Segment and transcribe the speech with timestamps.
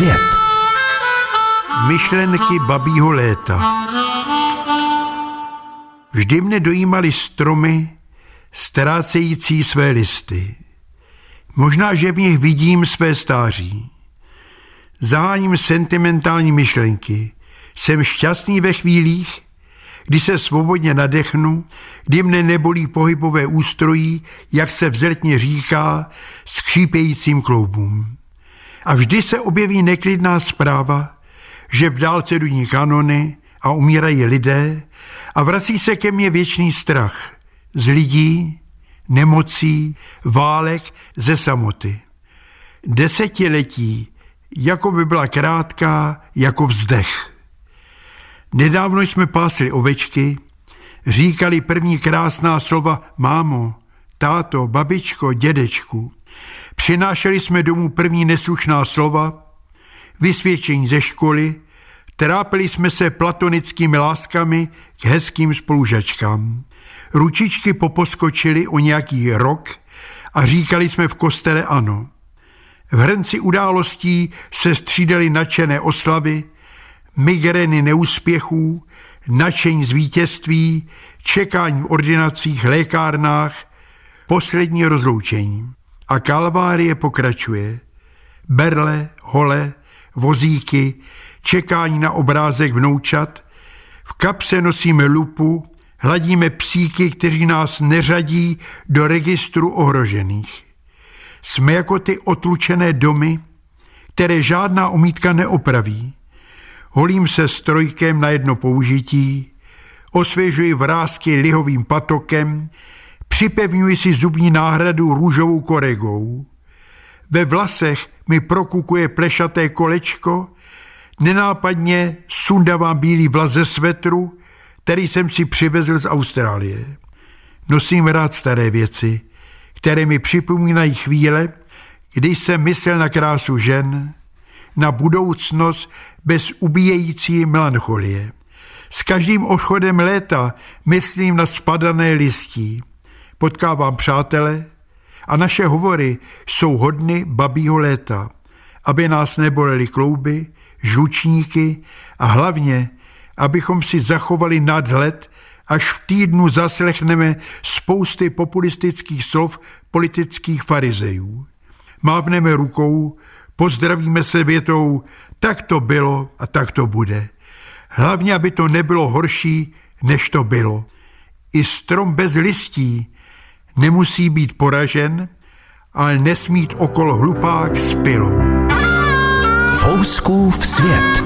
[0.00, 0.36] svět.
[1.88, 3.86] Myšlenky babího léta.
[6.12, 7.90] Vždy mne dojímaly stromy,
[8.52, 10.54] ztrácející své listy.
[11.56, 13.90] Možná, že v nich vidím své stáří.
[15.00, 17.32] Zaháním sentimentální myšlenky.
[17.76, 19.42] Jsem šťastný ve chvílích,
[20.06, 21.64] kdy se svobodně nadechnu,
[22.06, 24.22] kdy mne nebolí pohybové ústrojí,
[24.52, 26.10] jak se vzletně říká,
[26.44, 28.19] s křípějícím kloubům.
[28.90, 31.18] A vždy se objeví neklidná zpráva,
[31.72, 34.82] že v dálce duní kanony a umírají lidé
[35.34, 37.32] a vrací se ke mně věčný strach
[37.74, 38.60] z lidí,
[39.08, 40.82] nemocí, válek,
[41.16, 42.00] ze samoty.
[42.86, 44.08] Desetiletí,
[44.56, 47.30] jako by byla krátká, jako vzdech.
[48.54, 50.38] Nedávno jsme pásli ovečky,
[51.06, 53.74] říkali první krásná slova mámo,
[54.18, 56.12] táto, babičko, dědečku.
[56.74, 59.46] Přinášeli jsme domů první neslušná slova,
[60.20, 61.54] vysvědčení ze školy,
[62.16, 64.68] trápili jsme se platonickými láskami
[65.02, 66.64] k hezkým spolužačkám.
[67.14, 69.68] Ručičky poposkočily o nějaký rok
[70.34, 72.08] a říkali jsme v kostele ano.
[72.92, 76.44] V hrnci událostí se střídaly nadšené oslavy,
[77.16, 78.86] migrény neúspěchů,
[79.28, 80.88] nadšení z vítězství,
[81.22, 83.54] čekání v ordinacích, lékárnách,
[84.26, 85.72] poslední rozloučení.
[86.10, 87.80] A kalvárie pokračuje.
[88.48, 89.72] Berle, hole,
[90.16, 90.94] vozíky,
[91.42, 93.44] čekání na obrázek vnoučat,
[94.04, 95.66] v kapse nosíme lupu,
[95.98, 98.58] hladíme psíky, kteří nás neřadí
[98.88, 100.64] do registru ohrožených.
[101.42, 103.40] Jsme jako ty otlučené domy,
[104.14, 106.14] které žádná omítka neopraví.
[106.90, 109.50] Holím se strojkem na jedno použití,
[110.12, 112.70] osvěžuji vrázky lihovým patokem,
[113.40, 116.46] připevňuji si zubní náhradu růžovou koregou.
[117.30, 120.48] Ve vlasech mi prokukuje plešaté kolečko,
[121.20, 124.38] nenápadně sundavám bílý vlas ze svetru,
[124.84, 126.96] který jsem si přivezl z Austrálie.
[127.68, 129.20] Nosím rád staré věci,
[129.74, 131.48] které mi připomínají chvíle,
[132.14, 134.14] kdy jsem myslel na krásu žen,
[134.76, 135.90] na budoucnost
[136.24, 138.32] bez ubíjející melancholie.
[138.90, 140.54] S každým odchodem léta
[140.86, 142.82] myslím na spadané listí.
[143.40, 144.64] Potkávám přátele
[145.28, 146.18] a naše hovory
[146.48, 148.30] jsou hodny babího léta,
[148.84, 150.46] aby nás nebolely klouby,
[150.82, 151.82] žlučníky
[152.18, 152.90] a hlavně,
[153.36, 155.30] abychom si zachovali nadhled,
[155.68, 161.46] až v týdnu zaslechneme spousty populistických slov politických farizejů.
[162.02, 163.16] Mávneme rukou,
[163.56, 165.02] pozdravíme se větou,
[165.38, 167.28] tak to bylo a tak to bude.
[167.88, 170.84] Hlavně, aby to nebylo horší, než to bylo.
[171.52, 173.10] I strom bez listí
[173.76, 175.28] nemusí být poražen,
[175.92, 178.38] ale nesmít okolo hlupák s pilou.
[179.70, 181.19] Fouskův svět.